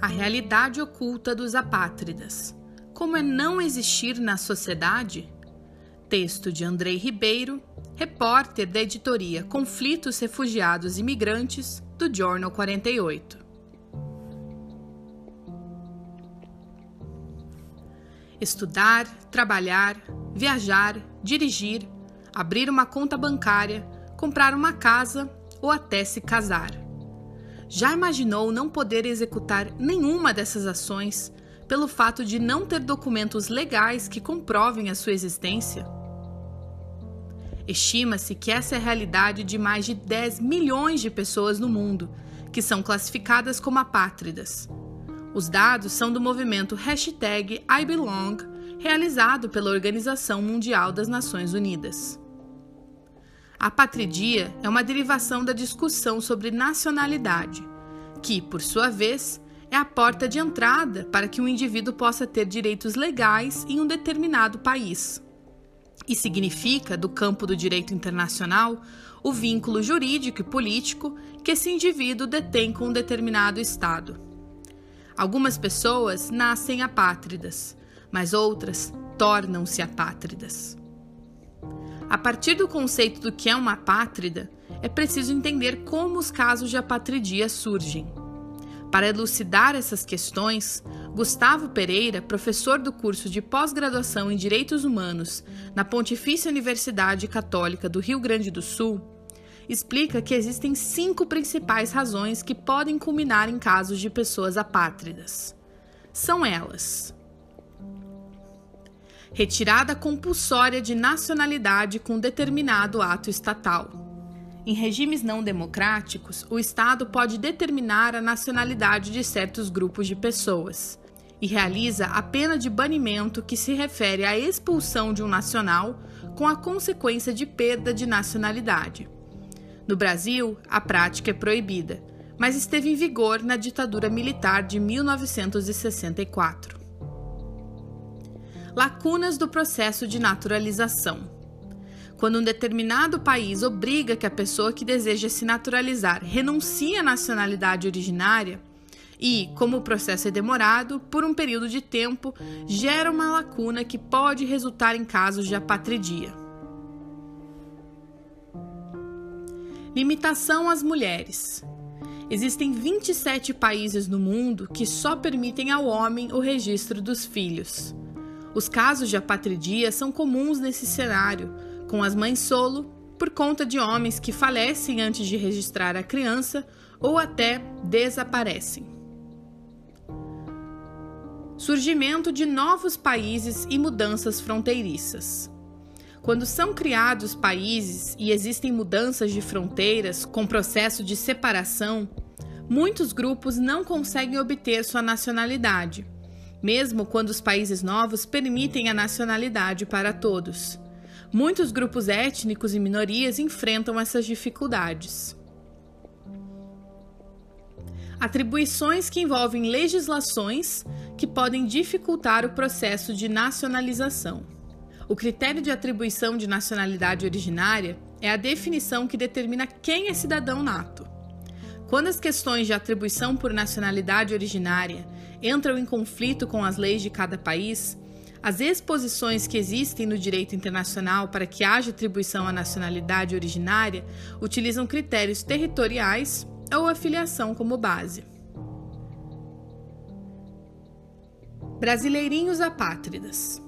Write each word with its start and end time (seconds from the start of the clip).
A 0.00 0.08
realidade 0.08 0.80
oculta 0.80 1.34
dos 1.34 1.54
apátridas. 1.54 2.54
Como 2.92 3.16
é 3.16 3.22
não 3.22 3.60
existir 3.60 4.18
na 4.18 4.36
sociedade? 4.36 5.32
Texto 6.06 6.52
de 6.52 6.64
Andrei 6.64 6.98
Ribeiro, 6.98 7.62
repórter 7.94 8.66
da 8.66 8.82
editoria 8.82 9.42
Conflitos, 9.42 10.18
Refugiados 10.18 10.98
e 10.98 11.02
Migrantes, 11.02 11.82
do 11.96 12.14
Journal 12.14 12.50
48. 12.50 13.38
Estudar, 18.38 19.06
trabalhar, 19.30 19.96
viajar, 20.34 21.00
dirigir, 21.22 21.88
abrir 22.34 22.68
uma 22.68 22.84
conta 22.84 23.16
bancária, 23.16 23.80
comprar 24.14 24.52
uma 24.52 24.74
casa 24.74 25.30
ou 25.62 25.70
até 25.70 26.04
se 26.04 26.20
casar. 26.20 26.85
Já 27.68 27.92
imaginou 27.92 28.52
não 28.52 28.68
poder 28.68 29.04
executar 29.06 29.72
nenhuma 29.78 30.32
dessas 30.32 30.66
ações 30.66 31.32
pelo 31.66 31.88
fato 31.88 32.24
de 32.24 32.38
não 32.38 32.64
ter 32.64 32.80
documentos 32.80 33.48
legais 33.48 34.06
que 34.06 34.20
comprovem 34.20 34.88
a 34.88 34.94
sua 34.94 35.12
existência? 35.12 35.84
Estima-se 37.66 38.34
que 38.36 38.52
essa 38.52 38.76
é 38.76 38.78
a 38.78 38.80
realidade 38.80 39.42
de 39.42 39.58
mais 39.58 39.84
de 39.84 39.94
10 39.94 40.38
milhões 40.38 41.00
de 41.00 41.10
pessoas 41.10 41.58
no 41.58 41.68
mundo, 41.68 42.08
que 42.52 42.62
são 42.62 42.82
classificadas 42.82 43.58
como 43.58 43.80
apátridas. 43.80 44.68
Os 45.34 45.48
dados 45.48 45.92
são 45.92 46.12
do 46.12 46.20
movimento 46.20 46.76
hashtag 46.76 47.64
IBelong, 47.68 48.36
realizado 48.78 49.48
pela 49.48 49.70
Organização 49.70 50.40
Mundial 50.40 50.92
das 50.92 51.08
Nações 51.08 51.52
Unidas. 51.52 52.18
A 53.58 53.70
patridia 53.70 54.54
é 54.62 54.68
uma 54.68 54.84
derivação 54.84 55.44
da 55.44 55.52
discussão 55.52 56.20
sobre 56.20 56.50
nacionalidade, 56.50 57.66
que, 58.22 58.40
por 58.40 58.60
sua 58.60 58.90
vez, 58.90 59.40
é 59.70 59.76
a 59.76 59.84
porta 59.84 60.28
de 60.28 60.38
entrada 60.38 61.04
para 61.06 61.26
que 61.26 61.40
um 61.40 61.48
indivíduo 61.48 61.94
possa 61.94 62.26
ter 62.26 62.44
direitos 62.44 62.94
legais 62.94 63.64
em 63.68 63.80
um 63.80 63.86
determinado 63.86 64.58
país. 64.58 65.22
E 66.06 66.14
significa, 66.14 66.96
do 66.96 67.08
campo 67.08 67.46
do 67.46 67.56
direito 67.56 67.94
internacional, 67.94 68.80
o 69.22 69.32
vínculo 69.32 69.82
jurídico 69.82 70.40
e 70.40 70.44
político 70.44 71.16
que 71.42 71.52
esse 71.52 71.70
indivíduo 71.70 72.26
detém 72.26 72.72
com 72.72 72.88
um 72.88 72.92
determinado 72.92 73.58
Estado. 73.58 74.20
Algumas 75.16 75.56
pessoas 75.56 76.30
nascem 76.30 76.82
apátridas, 76.82 77.76
mas 78.10 78.34
outras 78.34 78.92
tornam-se 79.18 79.80
apátridas. 79.80 80.76
A 82.08 82.16
partir 82.16 82.54
do 82.54 82.68
conceito 82.68 83.20
do 83.20 83.32
que 83.32 83.48
é 83.48 83.56
uma 83.56 83.72
apátrida, 83.72 84.50
é 84.80 84.88
preciso 84.88 85.32
entender 85.32 85.84
como 85.84 86.18
os 86.18 86.30
casos 86.30 86.70
de 86.70 86.76
apatridia 86.76 87.48
surgem. 87.48 88.06
Para 88.92 89.08
elucidar 89.08 89.74
essas 89.74 90.04
questões, 90.04 90.82
Gustavo 91.12 91.70
Pereira, 91.70 92.22
professor 92.22 92.78
do 92.78 92.92
curso 92.92 93.28
de 93.28 93.42
pós-graduação 93.42 94.30
em 94.30 94.36
Direitos 94.36 94.84
Humanos 94.84 95.42
na 95.74 95.84
Pontifícia 95.84 96.50
Universidade 96.50 97.26
Católica 97.26 97.88
do 97.88 97.98
Rio 97.98 98.20
Grande 98.20 98.50
do 98.50 98.62
Sul, 98.62 99.00
explica 99.68 100.22
que 100.22 100.34
existem 100.34 100.74
cinco 100.74 101.26
principais 101.26 101.90
razões 101.90 102.42
que 102.42 102.54
podem 102.54 102.98
culminar 102.98 103.48
em 103.48 103.58
casos 103.58 103.98
de 103.98 104.08
pessoas 104.08 104.56
apátridas. 104.56 105.56
São 106.12 106.46
elas: 106.46 107.15
retirada 109.32 109.94
compulsória 109.94 110.80
de 110.80 110.94
nacionalidade 110.94 111.98
com 111.98 112.18
determinado 112.18 113.02
ato 113.02 113.28
estatal. 113.28 113.90
Em 114.64 114.74
regimes 114.74 115.22
não 115.22 115.42
democráticos, 115.42 116.44
o 116.50 116.58
Estado 116.58 117.06
pode 117.06 117.38
determinar 117.38 118.16
a 118.16 118.20
nacionalidade 118.20 119.12
de 119.12 119.22
certos 119.22 119.70
grupos 119.70 120.06
de 120.06 120.16
pessoas 120.16 120.98
e 121.40 121.46
realiza 121.46 122.06
a 122.06 122.22
pena 122.22 122.58
de 122.58 122.68
banimento 122.68 123.42
que 123.42 123.56
se 123.56 123.74
refere 123.74 124.24
à 124.24 124.36
expulsão 124.36 125.12
de 125.12 125.22
um 125.22 125.28
nacional 125.28 126.00
com 126.34 126.46
a 126.46 126.56
consequência 126.56 127.32
de 127.32 127.46
perda 127.46 127.94
de 127.94 128.06
nacionalidade. 128.06 129.08
No 129.86 129.96
Brasil, 129.96 130.58
a 130.68 130.80
prática 130.80 131.30
é 131.30 131.34
proibida, 131.34 132.02
mas 132.38 132.56
esteve 132.56 132.90
em 132.90 132.96
vigor 132.96 133.42
na 133.42 133.56
ditadura 133.56 134.10
militar 134.10 134.62
de 134.64 134.80
1964 134.80 136.75
lacunas 138.76 139.38
do 139.38 139.48
processo 139.48 140.06
de 140.06 140.18
naturalização. 140.18 141.34
Quando 142.18 142.38
um 142.38 142.42
determinado 142.42 143.18
país 143.18 143.62
obriga 143.62 144.14
que 144.14 144.26
a 144.26 144.30
pessoa 144.30 144.70
que 144.70 144.84
deseja 144.84 145.30
se 145.30 145.46
naturalizar 145.46 146.22
renuncie 146.22 146.96
à 146.96 147.02
nacionalidade 147.02 147.86
originária, 147.86 148.60
e, 149.18 149.48
como 149.54 149.78
o 149.78 149.80
processo 149.80 150.28
é 150.28 150.30
demorado, 150.30 151.00
por 151.00 151.24
um 151.24 151.32
período 151.32 151.70
de 151.70 151.80
tempo, 151.80 152.34
gera 152.66 153.10
uma 153.10 153.30
lacuna 153.30 153.82
que 153.82 153.96
pode 153.96 154.44
resultar 154.44 154.94
em 154.94 155.06
casos 155.06 155.46
de 155.46 155.54
apatridia. 155.54 156.34
Limitação 159.94 160.68
às 160.68 160.82
mulheres. 160.82 161.64
Existem 162.28 162.72
27 162.72 163.54
países 163.54 164.06
no 164.06 164.18
mundo 164.18 164.68
que 164.70 164.84
só 164.84 165.16
permitem 165.16 165.70
ao 165.70 165.86
homem 165.86 166.30
o 166.30 166.40
registro 166.40 167.00
dos 167.00 167.24
filhos. 167.24 167.94
Os 168.56 168.70
casos 168.70 169.10
de 169.10 169.18
apatridia 169.18 169.92
são 169.92 170.10
comuns 170.10 170.58
nesse 170.58 170.86
cenário, 170.86 171.52
com 171.90 172.02
as 172.02 172.14
mães 172.14 172.38
solo, 172.38 172.84
por 173.18 173.28
conta 173.28 173.66
de 173.66 173.78
homens 173.78 174.18
que 174.18 174.32
falecem 174.32 175.02
antes 175.02 175.26
de 175.26 175.36
registrar 175.36 175.94
a 175.94 176.02
criança 176.02 176.66
ou 176.98 177.18
até 177.18 177.60
desaparecem. 177.84 178.86
Surgimento 181.58 182.32
de 182.32 182.46
novos 182.46 182.96
países 182.96 183.66
e 183.68 183.78
mudanças 183.78 184.40
fronteiriças. 184.40 185.50
Quando 186.22 186.46
são 186.46 186.72
criados 186.72 187.34
países 187.34 188.16
e 188.18 188.32
existem 188.32 188.72
mudanças 188.72 189.32
de 189.32 189.42
fronteiras 189.42 190.24
com 190.24 190.46
processo 190.46 191.04
de 191.04 191.14
separação, 191.14 192.08
muitos 192.70 193.12
grupos 193.12 193.58
não 193.58 193.84
conseguem 193.84 194.38
obter 194.38 194.82
sua 194.82 195.02
nacionalidade 195.02 196.06
mesmo 196.66 197.06
quando 197.06 197.28
os 197.28 197.40
países 197.40 197.80
novos 197.80 198.26
permitem 198.26 198.88
a 198.88 198.94
nacionalidade 198.94 199.86
para 199.86 200.12
todos. 200.12 200.76
Muitos 201.32 201.70
grupos 201.70 202.08
étnicos 202.08 202.74
e 202.74 202.80
minorias 202.80 203.38
enfrentam 203.38 204.00
essas 204.00 204.26
dificuldades. 204.26 205.36
Atribuições 208.18 209.08
que 209.08 209.20
envolvem 209.20 209.70
legislações 209.70 210.84
que 211.16 211.26
podem 211.26 211.66
dificultar 211.66 212.44
o 212.44 212.50
processo 212.50 213.14
de 213.14 213.28
nacionalização. 213.28 214.44
O 215.08 215.14
critério 215.14 215.62
de 215.62 215.70
atribuição 215.70 216.36
de 216.36 216.48
nacionalidade 216.48 217.24
originária 217.24 217.96
é 218.20 218.28
a 218.28 218.36
definição 218.36 219.06
que 219.06 219.16
determina 219.16 219.68
quem 219.68 220.08
é 220.08 220.14
cidadão 220.14 220.64
nato. 220.64 221.15
Quando 221.88 222.08
as 222.08 222.18
questões 222.18 222.66
de 222.66 222.72
atribuição 222.72 223.36
por 223.36 223.52
nacionalidade 223.52 224.34
originária 224.34 225.06
entram 225.40 225.78
em 225.78 225.84
conflito 225.84 226.46
com 226.46 226.64
as 226.64 226.76
leis 226.76 227.00
de 227.00 227.10
cada 227.10 227.38
país, 227.38 227.96
as 228.42 228.60
exposições 228.60 229.46
que 229.46 229.56
existem 229.56 230.04
no 230.04 230.18
direito 230.18 230.54
internacional 230.54 231.28
para 231.28 231.46
que 231.46 231.62
haja 231.62 231.90
atribuição 231.90 232.46
à 232.46 232.52
nacionalidade 232.52 233.34
originária 233.34 234.04
utilizam 234.40 234.86
critérios 234.86 235.42
territoriais 235.42 236.46
ou 236.74 236.88
afiliação 236.88 237.54
como 237.54 237.76
base. 237.76 238.24
Brasileirinhos 241.78 242.60
apátridas. 242.60 243.62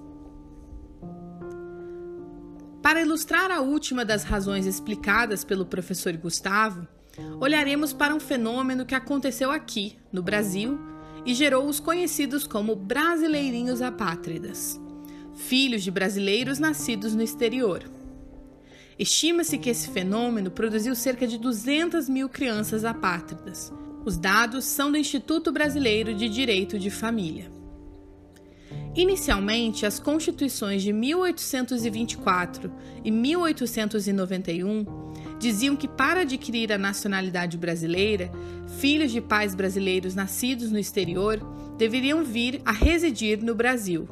Para 2.83 3.03
ilustrar 3.03 3.51
a 3.51 3.61
última 3.61 4.05
das 4.05 4.25
razões 4.25 4.67
explicadas 4.67 5.45
pelo 5.45 5.67
professor 5.67 6.17
Gustavo, 6.17 6.87
olharemos 7.41 7.93
para 7.93 8.15
um 8.15 8.21
fenômeno 8.21 8.87
que 8.87 8.95
aconteceu 8.95 9.51
aqui, 9.51 9.97
no 10.13 10.23
Brasil, 10.23 10.79
e 11.25 11.35
gerou 11.35 11.67
os 11.67 11.81
conhecidos 11.81 12.47
como 12.47 12.75
brasileirinhos 12.75 13.83
apátridas, 13.83 14.81
filhos 15.35 15.83
de 15.83 15.91
brasileiros 15.91 16.59
nascidos 16.59 17.15
no 17.15 17.23
exterior. 17.23 17.85
Estima-se 18.99 19.59
que 19.59 19.71
esse 19.71 19.91
fenômeno 19.91 20.51
produziu 20.51 20.95
cerca 20.95 21.27
de 21.27 21.39
200 21.39 22.09
mil 22.09 22.29
crianças 22.29 22.85
apátridas. 22.85 23.73
Os 24.05 24.17
dados 24.17 24.65
são 24.65 24.91
do 24.91 24.99
Instituto 24.99 25.53
Brasileiro 25.53 26.15
de 26.15 26.29
Direito 26.29 26.79
de 26.79 26.91
Família. 26.91 27.51
Inicialmente, 28.97 29.87
as 29.87 30.01
constituições 30.01 30.83
de 30.83 30.93
1824 30.93 32.73
e 33.05 33.11
1891 33.11 35.08
diziam 35.39 35.77
que 35.77 35.87
para 35.87 36.23
adquirir 36.23 36.73
a 36.73 36.79
nacionalidade 36.79 37.57
brasileira, 37.57 38.31
filhos 38.79 39.13
de 39.13 39.21
pais 39.21 39.55
brasileiros 39.55 40.15
nascidos 40.15 40.71
no 40.71 40.79
exterior 40.79 41.39
deveriam 41.77 42.25
vir 42.25 42.61
a 42.65 42.73
residir 42.73 43.43
no 43.43 43.55
Brasil. 43.55 44.09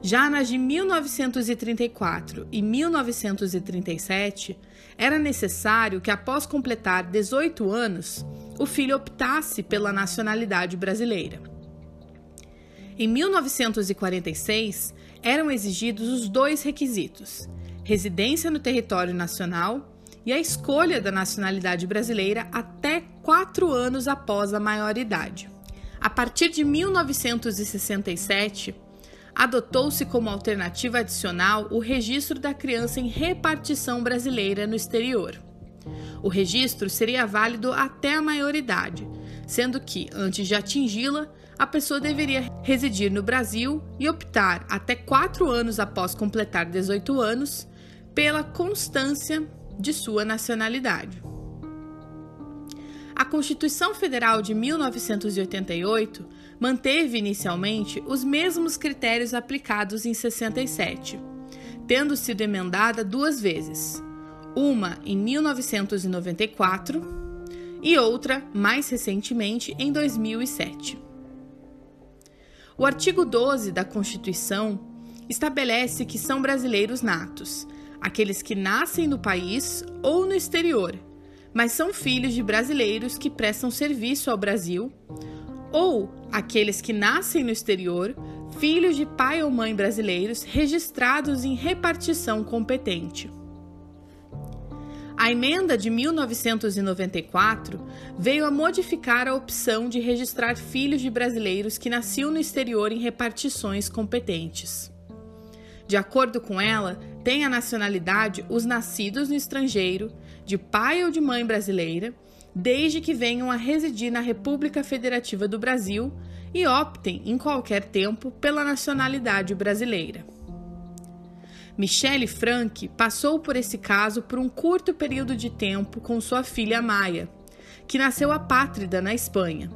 Já 0.00 0.28
nas 0.28 0.48
de 0.48 0.58
1934 0.58 2.48
e 2.50 2.60
1937, 2.60 4.58
era 4.98 5.16
necessário 5.18 6.00
que, 6.00 6.10
após 6.10 6.44
completar 6.44 7.04
18 7.04 7.70
anos, 7.70 8.26
o 8.58 8.66
filho 8.66 8.96
optasse 8.96 9.62
pela 9.62 9.92
nacionalidade 9.92 10.76
brasileira. 10.76 11.40
Em 12.98 13.06
1946, 13.06 14.92
eram 15.22 15.50
exigidos 15.50 16.08
os 16.08 16.28
dois 16.28 16.64
requisitos: 16.64 17.48
residência 17.84 18.50
no 18.50 18.58
território 18.58 19.14
nacional 19.14 19.91
e 20.24 20.32
a 20.32 20.38
escolha 20.38 21.00
da 21.00 21.10
nacionalidade 21.10 21.86
brasileira 21.86 22.46
até 22.52 23.02
quatro 23.22 23.70
anos 23.70 24.08
após 24.08 24.54
a 24.54 24.60
maioridade. 24.60 25.50
A 26.00 26.10
partir 26.10 26.48
de 26.48 26.64
1967, 26.64 28.74
adotou-se 29.34 30.04
como 30.04 30.28
alternativa 30.28 30.98
adicional 30.98 31.68
o 31.70 31.78
registro 31.78 32.38
da 32.38 32.52
criança 32.52 33.00
em 33.00 33.08
repartição 33.08 34.02
brasileira 34.02 34.66
no 34.66 34.74
exterior. 34.74 35.40
O 36.22 36.28
registro 36.28 36.88
seria 36.88 37.26
válido 37.26 37.72
até 37.72 38.14
a 38.14 38.22
maioridade, 38.22 39.08
sendo 39.46 39.80
que, 39.80 40.08
antes 40.12 40.46
de 40.46 40.54
atingi-la, 40.54 41.28
a 41.58 41.66
pessoa 41.66 42.00
deveria 42.00 42.48
residir 42.62 43.10
no 43.10 43.22
Brasil 43.22 43.82
e 43.98 44.08
optar, 44.08 44.64
até 44.68 44.94
quatro 44.94 45.50
anos 45.50 45.80
após 45.80 46.14
completar 46.14 46.66
18 46.66 47.20
anos, 47.20 47.68
pela 48.14 48.42
constância 48.42 49.42
de 49.78 49.92
sua 49.92 50.24
nacionalidade. 50.24 51.22
A 53.14 53.24
Constituição 53.24 53.94
Federal 53.94 54.40
de 54.40 54.54
1988 54.54 56.24
manteve 56.58 57.18
inicialmente 57.18 58.02
os 58.06 58.24
mesmos 58.24 58.76
critérios 58.76 59.34
aplicados 59.34 60.06
em 60.06 60.14
67, 60.14 61.20
tendo 61.86 62.16
sido 62.16 62.40
emendada 62.40 63.04
duas 63.04 63.40
vezes, 63.40 64.02
uma 64.56 64.98
em 65.04 65.16
1994 65.16 67.02
e 67.82 67.98
outra 67.98 68.42
mais 68.54 68.88
recentemente 68.88 69.74
em 69.78 69.92
2007. 69.92 70.98
O 72.78 72.86
artigo 72.86 73.24
12 73.24 73.72
da 73.72 73.84
Constituição 73.84 74.80
estabelece 75.28 76.04
que 76.04 76.18
são 76.18 76.40
brasileiros 76.40 77.02
natos, 77.02 77.66
aqueles 78.02 78.42
que 78.42 78.56
nascem 78.56 79.06
no 79.06 79.18
país 79.18 79.84
ou 80.02 80.26
no 80.26 80.34
exterior, 80.34 80.98
mas 81.54 81.72
são 81.72 81.94
filhos 81.94 82.34
de 82.34 82.42
brasileiros 82.42 83.16
que 83.16 83.30
prestam 83.30 83.70
serviço 83.70 84.30
ao 84.30 84.36
Brasil, 84.36 84.92
ou 85.70 86.12
aqueles 86.30 86.80
que 86.80 86.92
nascem 86.92 87.44
no 87.44 87.50
exterior, 87.50 88.14
filhos 88.58 88.96
de 88.96 89.06
pai 89.06 89.42
ou 89.42 89.50
mãe 89.50 89.74
brasileiros 89.74 90.42
registrados 90.42 91.44
em 91.44 91.54
repartição 91.54 92.42
competente. 92.42 93.30
A 95.16 95.30
emenda 95.30 95.78
de 95.78 95.88
1994 95.88 97.80
veio 98.18 98.44
a 98.44 98.50
modificar 98.50 99.28
a 99.28 99.34
opção 99.34 99.88
de 99.88 100.00
registrar 100.00 100.56
filhos 100.56 101.00
de 101.00 101.08
brasileiros 101.08 101.78
que 101.78 101.88
nasciam 101.88 102.30
no 102.30 102.38
exterior 102.38 102.90
em 102.90 102.98
repartições 102.98 103.88
competentes. 103.88 104.91
De 105.92 105.96
acordo 105.98 106.40
com 106.40 106.58
ela, 106.58 106.98
têm 107.22 107.44
a 107.44 107.50
nacionalidade 107.50 108.46
os 108.48 108.64
nascidos 108.64 109.28
no 109.28 109.34
estrangeiro, 109.34 110.10
de 110.42 110.56
pai 110.56 111.04
ou 111.04 111.10
de 111.10 111.20
mãe 111.20 111.44
brasileira, 111.44 112.14
desde 112.54 112.98
que 112.98 113.12
venham 113.12 113.50
a 113.50 113.56
residir 113.56 114.10
na 114.10 114.20
República 114.20 114.82
Federativa 114.82 115.46
do 115.46 115.58
Brasil 115.58 116.10
e 116.54 116.66
optem, 116.66 117.20
em 117.26 117.36
qualquer 117.36 117.84
tempo, 117.84 118.30
pela 118.30 118.64
nacionalidade 118.64 119.54
brasileira. 119.54 120.24
Michele 121.76 122.26
Frank 122.26 122.88
passou 122.96 123.38
por 123.38 123.54
esse 123.54 123.76
caso 123.76 124.22
por 124.22 124.38
um 124.38 124.48
curto 124.48 124.94
período 124.94 125.36
de 125.36 125.50
tempo 125.50 126.00
com 126.00 126.18
sua 126.22 126.42
filha 126.42 126.80
Maia, 126.80 127.28
que 127.86 127.98
nasceu 127.98 128.32
apátrida 128.32 129.02
na 129.02 129.12
Espanha. 129.12 129.70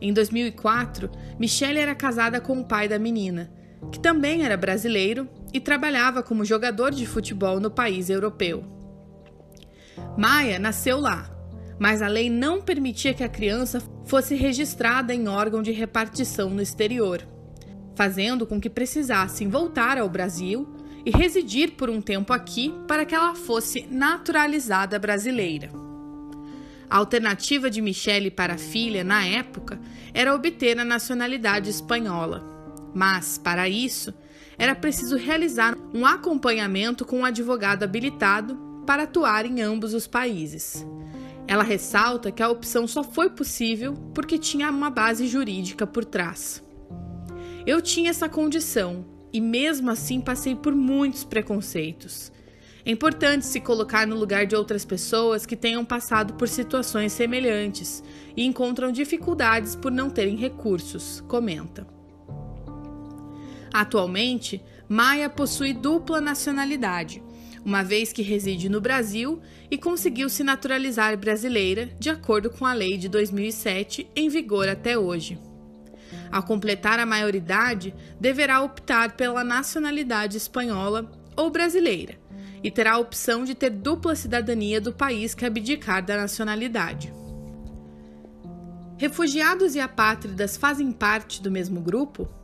Em 0.00 0.12
2004, 0.12 1.10
Michele 1.36 1.80
era 1.80 1.96
casada 1.96 2.40
com 2.40 2.60
o 2.60 2.64
pai 2.64 2.86
da 2.86 2.96
menina, 2.96 3.50
que 3.90 3.98
também 3.98 4.44
era 4.44 4.56
brasileiro 4.56 5.28
e 5.52 5.60
trabalhava 5.60 6.22
como 6.22 6.44
jogador 6.44 6.92
de 6.92 7.06
futebol 7.06 7.60
no 7.60 7.70
país 7.70 8.08
europeu. 8.08 8.64
Maia 10.16 10.58
nasceu 10.58 11.00
lá, 11.00 11.30
mas 11.78 12.00
a 12.00 12.08
lei 12.08 12.30
não 12.30 12.60
permitia 12.60 13.14
que 13.14 13.24
a 13.24 13.28
criança 13.28 13.82
fosse 14.04 14.34
registrada 14.34 15.14
em 15.14 15.28
órgão 15.28 15.62
de 15.62 15.72
repartição 15.72 16.50
no 16.50 16.62
exterior, 16.62 17.26
fazendo 17.94 18.46
com 18.46 18.60
que 18.60 18.70
precisassem 18.70 19.48
voltar 19.48 19.98
ao 19.98 20.08
Brasil 20.08 20.68
e 21.04 21.10
residir 21.10 21.72
por 21.72 21.90
um 21.90 22.00
tempo 22.00 22.32
aqui 22.32 22.72
para 22.86 23.04
que 23.04 23.14
ela 23.14 23.34
fosse 23.34 23.86
naturalizada 23.90 24.98
brasileira. 24.98 25.70
A 26.88 26.98
alternativa 26.98 27.70
de 27.70 27.80
Michele 27.80 28.30
para 28.30 28.54
a 28.54 28.58
filha, 28.58 29.02
na 29.02 29.24
época, 29.24 29.80
era 30.12 30.34
obter 30.34 30.78
a 30.78 30.84
nacionalidade 30.84 31.70
espanhola. 31.70 32.51
Mas, 32.94 33.38
para 33.38 33.68
isso, 33.68 34.12
era 34.58 34.74
preciso 34.74 35.16
realizar 35.16 35.76
um 35.94 36.04
acompanhamento 36.06 37.04
com 37.04 37.20
um 37.20 37.24
advogado 37.24 37.82
habilitado 37.82 38.56
para 38.86 39.04
atuar 39.04 39.46
em 39.46 39.60
ambos 39.60 39.94
os 39.94 40.06
países. 40.06 40.86
Ela 41.46 41.62
ressalta 41.62 42.30
que 42.30 42.42
a 42.42 42.48
opção 42.48 42.86
só 42.86 43.02
foi 43.02 43.30
possível 43.30 43.94
porque 44.14 44.38
tinha 44.38 44.70
uma 44.70 44.90
base 44.90 45.26
jurídica 45.26 45.86
por 45.86 46.04
trás. 46.04 46.62
Eu 47.66 47.80
tinha 47.80 48.10
essa 48.10 48.28
condição 48.28 49.04
e, 49.32 49.40
mesmo 49.40 49.90
assim, 49.90 50.20
passei 50.20 50.54
por 50.54 50.74
muitos 50.74 51.24
preconceitos. 51.24 52.30
É 52.84 52.90
importante 52.90 53.46
se 53.46 53.60
colocar 53.60 54.06
no 54.06 54.16
lugar 54.16 54.44
de 54.44 54.56
outras 54.56 54.84
pessoas 54.84 55.46
que 55.46 55.56
tenham 55.56 55.84
passado 55.84 56.34
por 56.34 56.48
situações 56.48 57.12
semelhantes 57.12 58.02
e 58.36 58.44
encontram 58.44 58.90
dificuldades 58.90 59.76
por 59.76 59.92
não 59.92 60.10
terem 60.10 60.36
recursos, 60.36 61.20
comenta. 61.28 61.86
Atualmente, 63.72 64.62
Maia 64.88 65.30
possui 65.30 65.72
dupla 65.72 66.20
nacionalidade, 66.20 67.22
uma 67.64 67.82
vez 67.82 68.12
que 68.12 68.20
reside 68.20 68.68
no 68.68 68.80
Brasil 68.80 69.40
e 69.70 69.78
conseguiu 69.78 70.28
se 70.28 70.44
naturalizar 70.44 71.16
brasileira 71.16 71.86
de 71.98 72.10
acordo 72.10 72.50
com 72.50 72.66
a 72.66 72.74
lei 72.74 72.98
de 72.98 73.08
2007 73.08 74.10
em 74.14 74.28
vigor 74.28 74.68
até 74.68 74.98
hoje. 74.98 75.38
Ao 76.30 76.42
completar 76.42 76.98
a 76.98 77.06
maioridade, 77.06 77.94
deverá 78.20 78.60
optar 78.60 79.16
pela 79.16 79.42
nacionalidade 79.42 80.36
espanhola 80.36 81.10
ou 81.34 81.50
brasileira 81.50 82.20
e 82.62 82.70
terá 82.70 82.92
a 82.92 82.98
opção 82.98 83.44
de 83.44 83.54
ter 83.54 83.70
dupla 83.70 84.14
cidadania 84.14 84.80
do 84.80 84.92
país 84.92 85.34
que 85.34 85.46
abdicar 85.46 86.04
da 86.04 86.16
nacionalidade. 86.16 87.12
Refugiados 88.98 89.74
e 89.74 89.80
apátridas 89.80 90.56
fazem 90.56 90.92
parte 90.92 91.42
do 91.42 91.50
mesmo 91.50 91.80
grupo? 91.80 92.41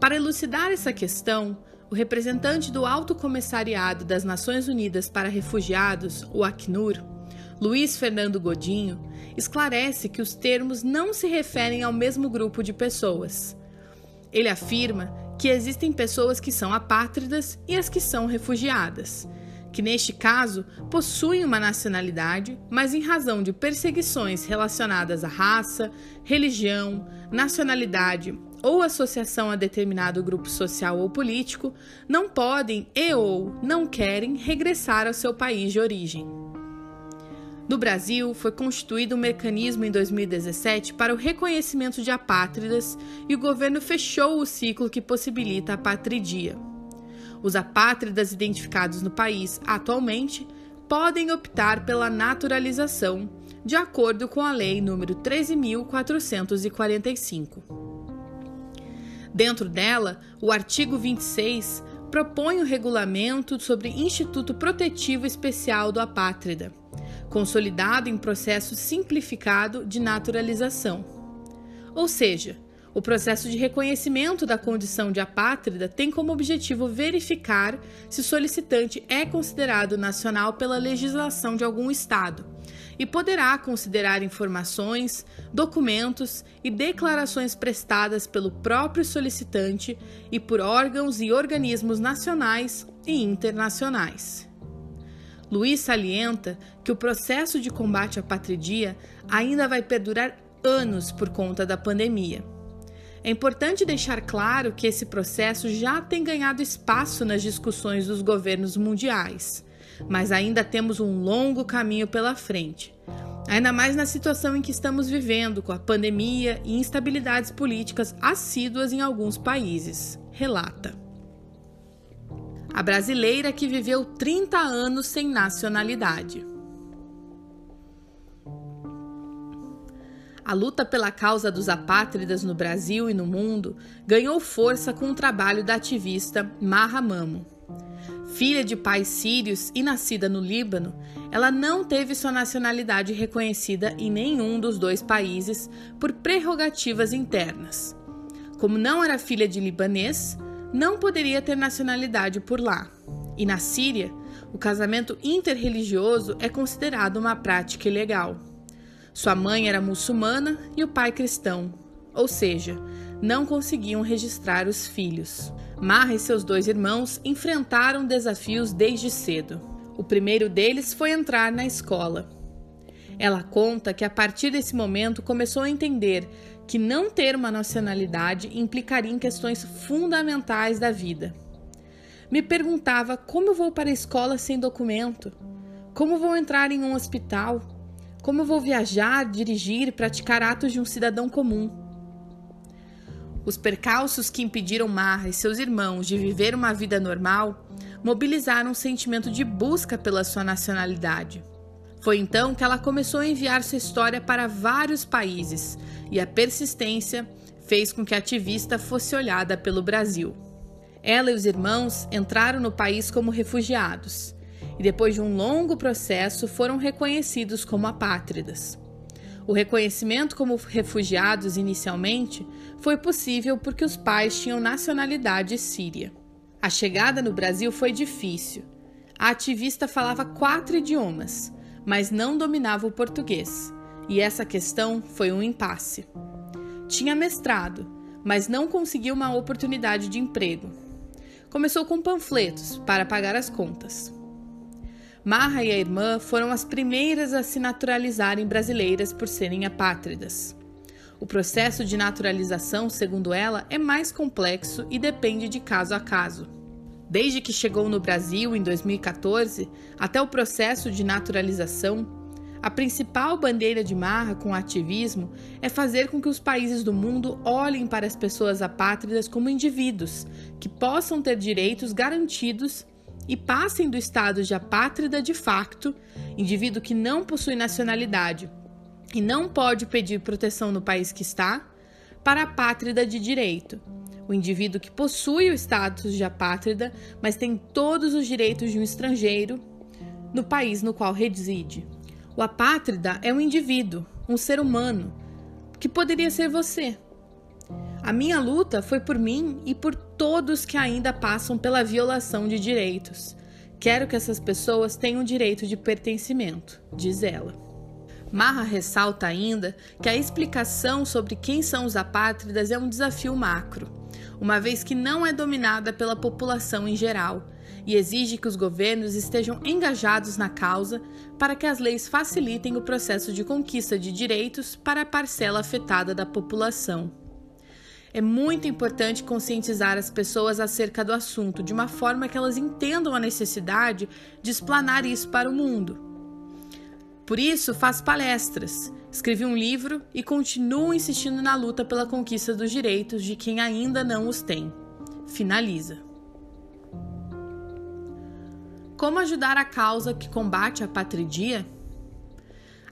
Para 0.00 0.16
elucidar 0.16 0.72
essa 0.72 0.94
questão, 0.94 1.58
o 1.90 1.94
representante 1.94 2.72
do 2.72 2.86
Alto 2.86 3.14
Comissariado 3.14 4.02
das 4.02 4.24
Nações 4.24 4.66
Unidas 4.66 5.10
para 5.10 5.28
Refugiados, 5.28 6.26
o 6.32 6.42
Acnur, 6.42 6.94
Luiz 7.60 7.98
Fernando 7.98 8.40
Godinho, 8.40 8.98
esclarece 9.36 10.08
que 10.08 10.22
os 10.22 10.34
termos 10.34 10.82
não 10.82 11.12
se 11.12 11.26
referem 11.26 11.82
ao 11.82 11.92
mesmo 11.92 12.30
grupo 12.30 12.62
de 12.62 12.72
pessoas. 12.72 13.54
Ele 14.32 14.48
afirma 14.48 15.14
que 15.38 15.48
existem 15.48 15.92
pessoas 15.92 16.40
que 16.40 16.50
são 16.50 16.72
apátridas 16.72 17.58
e 17.68 17.76
as 17.76 17.90
que 17.90 18.00
são 18.00 18.24
refugiadas, 18.24 19.28
que 19.70 19.82
neste 19.82 20.14
caso 20.14 20.64
possuem 20.90 21.44
uma 21.44 21.60
nacionalidade, 21.60 22.58
mas 22.70 22.94
em 22.94 23.02
razão 23.02 23.42
de 23.42 23.52
perseguições 23.52 24.46
relacionadas 24.46 25.24
à 25.24 25.28
raça, 25.28 25.90
religião, 26.24 27.06
nacionalidade 27.30 28.38
ou 28.62 28.82
associação 28.82 29.50
a 29.50 29.56
determinado 29.56 30.22
grupo 30.22 30.48
social 30.48 30.98
ou 30.98 31.08
político, 31.08 31.72
não 32.08 32.28
podem 32.28 32.86
e 32.94 33.14
ou 33.14 33.54
não 33.62 33.86
querem 33.86 34.36
regressar 34.36 35.06
ao 35.06 35.14
seu 35.14 35.32
país 35.32 35.72
de 35.72 35.80
origem. 35.80 36.26
No 37.68 37.78
Brasil, 37.78 38.34
foi 38.34 38.50
constituído 38.50 39.14
um 39.14 39.18
mecanismo 39.18 39.84
em 39.84 39.92
2017 39.92 40.94
para 40.94 41.14
o 41.14 41.16
reconhecimento 41.16 42.02
de 42.02 42.10
apátridas 42.10 42.98
e 43.28 43.34
o 43.34 43.38
governo 43.38 43.80
fechou 43.80 44.40
o 44.40 44.46
ciclo 44.46 44.90
que 44.90 45.00
possibilita 45.00 45.72
a 45.72 45.76
apatridia. 45.76 46.58
Os 47.42 47.54
apátridas 47.54 48.32
identificados 48.32 49.02
no 49.02 49.10
país 49.10 49.60
atualmente 49.64 50.48
podem 50.88 51.30
optar 51.30 51.86
pela 51.86 52.10
naturalização, 52.10 53.30
de 53.64 53.76
acordo 53.76 54.26
com 54.26 54.40
a 54.40 54.50
Lei 54.50 54.80
nº 54.80 55.14
13.445. 55.22 57.79
Dentro 59.40 59.70
dela, 59.70 60.20
o 60.38 60.52
artigo 60.52 60.98
26 60.98 61.82
propõe 62.10 62.60
o 62.60 62.64
regulamento 62.66 63.58
sobre 63.58 63.88
Instituto 63.88 64.52
Protetivo 64.52 65.24
Especial 65.24 65.90
do 65.90 65.98
Apátrida 65.98 66.74
consolidado 67.30 68.10
em 68.10 68.18
processo 68.18 68.74
simplificado 68.74 69.86
de 69.86 69.98
naturalização. 69.98 71.02
Ou 71.94 72.06
seja, 72.06 72.58
o 72.92 73.00
processo 73.00 73.48
de 73.48 73.56
reconhecimento 73.56 74.44
da 74.44 74.58
condição 74.58 75.10
de 75.10 75.20
apátrida 75.20 75.88
tem 75.88 76.10
como 76.10 76.32
objetivo 76.32 76.86
verificar 76.86 77.80
se 78.10 78.20
o 78.20 78.24
solicitante 78.24 79.02
é 79.08 79.24
considerado 79.24 79.96
nacional 79.96 80.52
pela 80.52 80.76
legislação 80.76 81.56
de 81.56 81.64
algum 81.64 81.90
Estado 81.90 82.44
e 83.00 83.06
poderá 83.06 83.56
considerar 83.56 84.22
informações, 84.22 85.24
documentos 85.54 86.44
e 86.62 86.70
declarações 86.70 87.54
prestadas 87.54 88.26
pelo 88.26 88.50
próprio 88.50 89.06
solicitante 89.06 89.96
e 90.30 90.38
por 90.38 90.60
órgãos 90.60 91.18
e 91.18 91.32
organismos 91.32 91.98
nacionais 91.98 92.86
e 93.06 93.22
internacionais. 93.22 94.46
Luiz 95.50 95.80
salienta 95.80 96.58
que 96.84 96.92
o 96.92 96.96
processo 96.96 97.58
de 97.58 97.70
combate 97.70 98.20
à 98.20 98.22
patridia 98.22 98.94
ainda 99.26 99.66
vai 99.66 99.80
perdurar 99.80 100.38
anos 100.62 101.10
por 101.10 101.30
conta 101.30 101.64
da 101.64 101.78
pandemia. 101.78 102.44
É 103.24 103.30
importante 103.30 103.86
deixar 103.86 104.20
claro 104.20 104.74
que 104.74 104.86
esse 104.86 105.06
processo 105.06 105.70
já 105.70 106.02
tem 106.02 106.22
ganhado 106.22 106.60
espaço 106.60 107.24
nas 107.24 107.40
discussões 107.40 108.06
dos 108.06 108.20
governos 108.20 108.76
mundiais, 108.76 109.64
mas 110.08 110.32
ainda 110.32 110.64
temos 110.64 111.00
um 111.00 111.22
longo 111.22 111.64
caminho 111.64 112.06
pela 112.06 112.34
frente. 112.34 112.94
Ainda 113.48 113.72
mais 113.72 113.96
na 113.96 114.06
situação 114.06 114.54
em 114.54 114.62
que 114.62 114.70
estamos 114.70 115.08
vivendo, 115.08 115.62
com 115.62 115.72
a 115.72 115.78
pandemia 115.78 116.60
e 116.64 116.78
instabilidades 116.78 117.50
políticas 117.50 118.14
assíduas 118.20 118.92
em 118.92 119.00
alguns 119.00 119.36
países, 119.36 120.18
relata. 120.30 120.94
A 122.72 122.82
brasileira 122.82 123.52
que 123.52 123.66
viveu 123.66 124.04
30 124.04 124.56
anos 124.56 125.06
sem 125.06 125.28
nacionalidade. 125.28 126.46
A 130.44 130.54
luta 130.54 130.84
pela 130.84 131.10
causa 131.10 131.50
dos 131.50 131.68
apátridas 131.68 132.42
no 132.42 132.54
Brasil 132.54 133.10
e 133.10 133.14
no 133.14 133.26
mundo 133.26 133.76
ganhou 134.06 134.40
força 134.40 134.92
com 134.92 135.10
o 135.10 135.14
trabalho 135.14 135.62
da 135.62 135.74
ativista 135.74 136.50
Marra 136.60 137.00
Mamo. 137.00 137.46
Filha 138.34 138.64
de 138.64 138.76
pais 138.76 139.08
sírios 139.08 139.72
e 139.74 139.82
nascida 139.82 140.28
no 140.28 140.40
Líbano, 140.40 140.94
ela 141.32 141.50
não 141.50 141.84
teve 141.84 142.14
sua 142.14 142.30
nacionalidade 142.30 143.12
reconhecida 143.12 143.94
em 143.98 144.10
nenhum 144.10 144.60
dos 144.60 144.78
dois 144.78 145.02
países 145.02 145.68
por 145.98 146.12
prerrogativas 146.12 147.12
internas. 147.12 147.96
Como 148.58 148.78
não 148.78 149.02
era 149.02 149.18
filha 149.18 149.48
de 149.48 149.58
libanês, 149.58 150.38
não 150.72 150.98
poderia 150.98 151.42
ter 151.42 151.56
nacionalidade 151.56 152.40
por 152.40 152.60
lá. 152.60 152.90
E 153.36 153.44
na 153.44 153.58
Síria, 153.58 154.12
o 154.52 154.58
casamento 154.58 155.18
interreligioso 155.22 156.36
é 156.38 156.48
considerado 156.48 157.16
uma 157.16 157.34
prática 157.34 157.88
ilegal. 157.88 158.40
Sua 159.12 159.34
mãe 159.34 159.68
era 159.68 159.80
muçulmana 159.80 160.58
e 160.76 160.84
o 160.84 160.88
pai 160.88 161.10
cristão, 161.10 161.74
ou 162.14 162.28
seja, 162.28 162.76
não 163.20 163.44
conseguiam 163.44 164.02
registrar 164.02 164.66
os 164.66 164.86
filhos. 164.86 165.52
Marra 165.80 166.14
e 166.14 166.18
seus 166.18 166.44
dois 166.44 166.66
irmãos 166.68 167.20
enfrentaram 167.24 168.04
desafios 168.04 168.72
desde 168.72 169.10
cedo. 169.10 169.60
O 169.96 170.04
primeiro 170.04 170.48
deles 170.48 170.94
foi 170.94 171.10
entrar 171.10 171.52
na 171.52 171.64
escola. 171.64 172.28
Ela 173.18 173.42
conta 173.42 173.92
que 173.92 174.04
a 174.04 174.10
partir 174.10 174.50
desse 174.50 174.74
momento 174.74 175.22
começou 175.22 175.62
a 175.62 175.68
entender 175.68 176.26
que 176.66 176.78
não 176.78 177.10
ter 177.10 177.36
uma 177.36 177.50
nacionalidade 177.50 178.58
implicaria 178.58 179.10
em 179.10 179.18
questões 179.18 179.62
fundamentais 179.62 180.78
da 180.78 180.90
vida. 180.90 181.34
Me 182.30 182.40
perguntava 182.40 183.16
como 183.16 183.48
eu 183.48 183.54
vou 183.54 183.72
para 183.72 183.90
a 183.90 183.92
escola 183.92 184.38
sem 184.38 184.58
documento, 184.58 185.32
como 185.92 186.18
vou 186.18 186.36
entrar 186.36 186.70
em 186.70 186.80
um 186.82 186.94
hospital, 186.94 187.60
como 188.22 188.44
vou 188.44 188.60
viajar, 188.60 189.24
dirigir 189.24 189.92
praticar 189.92 190.42
atos 190.42 190.72
de 190.72 190.80
um 190.80 190.84
cidadão 190.84 191.28
comum? 191.28 191.89
Os 193.44 193.56
percalços 193.56 194.28
que 194.28 194.42
impediram 194.42 194.86
Marra 194.86 195.28
e 195.28 195.32
seus 195.32 195.58
irmãos 195.58 196.06
de 196.06 196.18
viver 196.18 196.54
uma 196.54 196.72
vida 196.72 197.00
normal 197.00 197.66
mobilizaram 198.04 198.70
um 198.70 198.74
sentimento 198.74 199.30
de 199.30 199.44
busca 199.44 199.96
pela 199.96 200.24
sua 200.24 200.44
nacionalidade. 200.44 201.42
Foi 202.00 202.18
então 202.18 202.54
que 202.54 202.64
ela 202.64 202.78
começou 202.78 203.20
a 203.20 203.26
enviar 203.26 203.62
sua 203.62 203.78
história 203.78 204.20
para 204.20 204.46
vários 204.46 205.04
países 205.04 205.78
e 206.10 206.18
a 206.18 206.26
persistência 206.26 207.28
fez 207.66 207.92
com 207.92 208.04
que 208.04 208.14
a 208.14 208.18
ativista 208.18 208.78
fosse 208.78 209.14
olhada 209.14 209.56
pelo 209.56 209.82
Brasil. 209.82 210.34
Ela 211.02 211.30
e 211.30 211.34
os 211.34 211.46
irmãos 211.46 212.08
entraram 212.10 212.60
no 212.60 212.72
país 212.72 213.10
como 213.10 213.30
refugiados 213.30 214.34
e 214.78 214.82
depois 214.82 215.14
de 215.14 215.20
um 215.20 215.36
longo 215.36 215.76
processo 215.76 216.48
foram 216.48 216.78
reconhecidos 216.78 217.64
como 217.64 217.86
apátridas. 217.86 218.79
O 219.50 219.52
reconhecimento 219.52 220.36
como 220.36 220.54
refugiados 220.54 221.56
inicialmente 221.56 222.46
foi 222.78 222.96
possível 222.96 223.58
porque 223.58 223.84
os 223.84 223.96
pais 223.96 224.40
tinham 224.40 224.60
nacionalidade 224.60 225.58
síria. 225.58 226.12
A 226.62 226.70
chegada 226.70 227.20
no 227.20 227.32
Brasil 227.32 227.72
foi 227.72 227.90
difícil. 227.90 228.62
A 229.18 229.30
ativista 229.30 229.88
falava 229.88 230.24
quatro 230.24 230.76
idiomas, 230.76 231.52
mas 231.84 232.12
não 232.12 232.38
dominava 232.38 232.86
o 232.86 232.92
português, 232.92 233.74
e 234.08 234.20
essa 234.20 234.44
questão 234.44 235.02
foi 235.02 235.32
um 235.32 235.42
impasse. 235.42 236.06
Tinha 236.86 237.16
mestrado, 237.16 237.90
mas 238.22 238.46
não 238.46 238.68
conseguiu 238.68 239.14
uma 239.14 239.34
oportunidade 239.34 240.08
de 240.08 240.20
emprego. 240.20 240.70
Começou 241.50 241.84
com 241.84 242.00
panfletos 242.00 242.78
para 242.86 243.04
pagar 243.04 243.34
as 243.34 243.50
contas. 243.50 244.14
Marra 245.24 245.62
e 245.62 245.70
a 245.70 245.76
irmã 245.76 246.18
foram 246.18 246.50
as 246.50 246.64
primeiras 246.64 247.34
a 247.34 247.42
se 247.42 247.58
naturalizarem 247.58 248.46
brasileiras 248.46 249.12
por 249.12 249.28
serem 249.28 249.66
apátridas. 249.66 250.56
O 251.18 251.26
processo 251.26 251.84
de 251.84 251.94
naturalização, 251.94 252.88
segundo 252.88 253.34
ela, 253.34 253.66
é 253.68 253.76
mais 253.76 254.10
complexo 254.10 254.86
e 254.90 254.98
depende 254.98 255.46
de 255.46 255.60
caso 255.60 255.94
a 255.94 256.00
caso. 256.00 256.48
Desde 257.10 257.42
que 257.42 257.52
chegou 257.52 257.86
no 257.86 258.00
Brasil 258.00 258.56
em 258.56 258.62
2014 258.62 259.68
até 259.98 260.22
o 260.22 260.26
processo 260.26 260.90
de 260.90 261.04
naturalização, 261.04 262.08
a 262.62 262.70
principal 262.70 263.36
bandeira 263.36 263.84
de 263.84 263.94
Marra 263.94 264.34
com 264.34 264.50
o 264.50 264.54
ativismo 264.54 265.32
é 265.60 265.68
fazer 265.68 266.08
com 266.08 266.20
que 266.20 266.28
os 266.28 266.38
países 266.38 266.82
do 266.82 266.94
mundo 266.94 267.38
olhem 267.44 267.86
para 267.86 268.06
as 268.06 268.16
pessoas 268.16 268.62
apátridas 268.62 269.28
como 269.28 269.50
indivíduos 269.50 270.26
que 270.58 270.68
possam 270.68 271.20
ter 271.20 271.36
direitos 271.36 271.92
garantidos 271.92 272.86
e 273.28 273.36
passem 273.36 273.88
do 273.88 273.96
estado 273.96 274.42
de 274.42 274.54
apátrida 274.54 275.22
de 275.22 275.34
facto, 275.34 275.94
indivíduo 276.36 276.82
que 276.82 276.94
não 276.94 277.24
possui 277.24 277.54
nacionalidade 277.54 278.50
e 279.14 279.20
não 279.20 279.48
pode 279.48 279.86
pedir 279.86 280.20
proteção 280.20 280.72
no 280.72 280.80
país 280.80 281.12
que 281.12 281.22
está, 281.22 281.68
para 282.22 282.40
a 282.40 282.44
apátrida 282.44 283.06
de 283.06 283.18
direito, 283.18 283.80
o 284.28 284.34
indivíduo 284.34 284.80
que 284.80 284.90
possui 284.90 285.50
o 285.50 285.54
status 285.54 286.14
de 286.14 286.22
apátrida, 286.22 286.92
mas 287.20 287.36
tem 287.36 287.56
todos 287.56 288.14
os 288.14 288.26
direitos 288.26 288.70
de 288.70 288.78
um 288.78 288.82
estrangeiro 288.82 289.60
no 290.32 290.44
país 290.44 290.82
no 290.82 290.94
qual 290.94 291.12
reside. 291.12 291.86
O 292.36 292.42
apátrida 292.42 293.18
é 293.22 293.32
um 293.32 293.40
indivíduo, 293.40 294.06
um 294.28 294.36
ser 294.36 294.60
humano, 294.60 295.12
que 295.80 295.88
poderia 295.88 296.30
ser 296.30 296.48
você, 296.48 296.96
a 298.02 298.12
minha 298.12 298.40
luta 298.40 298.80
foi 298.80 298.98
por 298.98 299.18
mim 299.18 299.60
e 299.66 299.74
por 299.74 299.94
todos 299.94 300.64
que 300.64 300.76
ainda 300.76 301.12
passam 301.12 301.58
pela 301.58 301.84
violação 301.84 302.48
de 302.48 302.58
direitos. 302.58 303.36
Quero 303.78 304.06
que 304.06 304.16
essas 304.16 304.40
pessoas 304.40 304.96
tenham 304.96 305.22
direito 305.22 305.66
de 305.66 305.76
pertencimento, 305.76 306.80
diz 306.94 307.22
ela. 307.22 307.54
Marra 308.32 308.62
ressalta 308.62 309.26
ainda 309.26 309.76
que 310.00 310.08
a 310.08 310.16
explicação 310.16 311.04
sobre 311.04 311.34
quem 311.34 311.62
são 311.62 311.84
os 311.84 311.96
apátridas 311.96 312.70
é 312.70 312.78
um 312.78 312.88
desafio 312.88 313.34
macro, 313.34 313.90
uma 314.40 314.60
vez 314.60 314.84
que 314.84 314.94
não 314.94 315.26
é 315.26 315.32
dominada 315.32 315.92
pela 315.92 316.16
população 316.16 316.86
em 316.86 316.96
geral 316.96 317.48
e 317.86 317.96
exige 317.96 318.36
que 318.38 318.48
os 318.48 318.56
governos 318.56 319.14
estejam 319.14 319.60
engajados 319.64 320.36
na 320.36 320.48
causa 320.48 321.00
para 321.38 321.56
que 321.56 321.66
as 321.66 321.78
leis 321.78 322.06
facilitem 322.06 322.76
o 322.76 322.82
processo 322.82 323.32
de 323.32 323.42
conquista 323.44 323.98
de 323.98 324.12
direitos 324.12 324.76
para 324.76 325.02
a 325.02 325.06
parcela 325.06 325.60
afetada 325.60 326.14
da 326.14 326.24
população. 326.26 327.29
É 328.12 328.20
muito 328.20 328.66
importante 328.66 329.22
conscientizar 329.22 329.96
as 329.96 330.10
pessoas 330.10 330.58
acerca 330.58 331.04
do 331.04 331.12
assunto, 331.12 331.62
de 331.62 331.72
uma 331.72 331.86
forma 331.86 332.28
que 332.28 332.36
elas 332.36 332.56
entendam 332.56 333.14
a 333.14 333.20
necessidade 333.20 334.08
de 334.42 334.50
explanar 334.50 335.06
isso 335.06 335.28
para 335.28 335.48
o 335.48 335.52
mundo. 335.52 335.98
Por 337.24 337.38
isso, 337.38 337.72
faz 337.72 338.00
palestras, 338.00 338.92
escreve 339.12 339.44
um 339.44 339.56
livro 339.56 340.02
e 340.12 340.24
continua 340.24 340.96
insistindo 340.96 341.40
na 341.40 341.54
luta 341.54 341.84
pela 341.84 342.04
conquista 342.04 342.52
dos 342.52 342.72
direitos 342.72 343.22
de 343.22 343.36
quem 343.36 343.60
ainda 343.60 344.02
não 344.02 344.26
os 344.26 344.42
tem. 344.42 344.72
Finaliza. 345.28 345.98
Como 348.96 349.20
ajudar 349.20 349.56
a 349.56 349.64
causa 349.64 350.12
que 350.12 350.28
combate 350.28 350.82
a 350.82 350.88
patridia? 350.88 351.64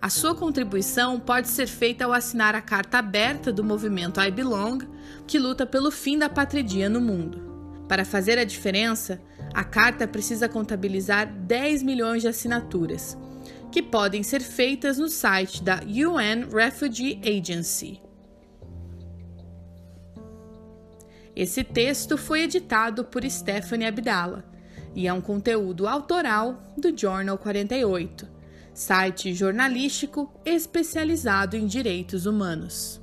A 0.00 0.08
sua 0.08 0.32
contribuição 0.32 1.18
pode 1.18 1.48
ser 1.48 1.66
feita 1.66 2.04
ao 2.04 2.12
assinar 2.12 2.54
a 2.54 2.62
carta 2.62 2.98
aberta 2.98 3.52
do 3.52 3.64
movimento 3.64 4.20
I 4.20 4.30
Belong, 4.30 4.78
que 5.26 5.40
luta 5.40 5.66
pelo 5.66 5.90
fim 5.90 6.16
da 6.16 6.28
patridia 6.28 6.88
no 6.88 7.00
mundo. 7.00 7.42
Para 7.88 8.04
fazer 8.04 8.38
a 8.38 8.44
diferença, 8.44 9.20
a 9.52 9.64
carta 9.64 10.06
precisa 10.06 10.48
contabilizar 10.48 11.26
10 11.26 11.82
milhões 11.82 12.22
de 12.22 12.28
assinaturas, 12.28 13.18
que 13.72 13.82
podem 13.82 14.22
ser 14.22 14.40
feitas 14.40 14.98
no 14.98 15.08
site 15.08 15.64
da 15.64 15.80
UN 15.84 16.48
Refugee 16.48 17.20
Agency. 17.24 18.00
Esse 21.34 21.64
texto 21.64 22.16
foi 22.16 22.42
editado 22.42 23.04
por 23.04 23.28
Stephanie 23.28 23.88
Abdala 23.88 24.44
e 24.94 25.08
é 25.08 25.12
um 25.12 25.20
conteúdo 25.20 25.88
autoral 25.88 26.62
do 26.76 26.96
Journal 26.96 27.36
48 27.36 28.37
site 28.78 29.34
jornalístico 29.34 30.32
especializado 30.44 31.56
em 31.56 31.66
direitos 31.66 32.26
humanos. 32.26 33.00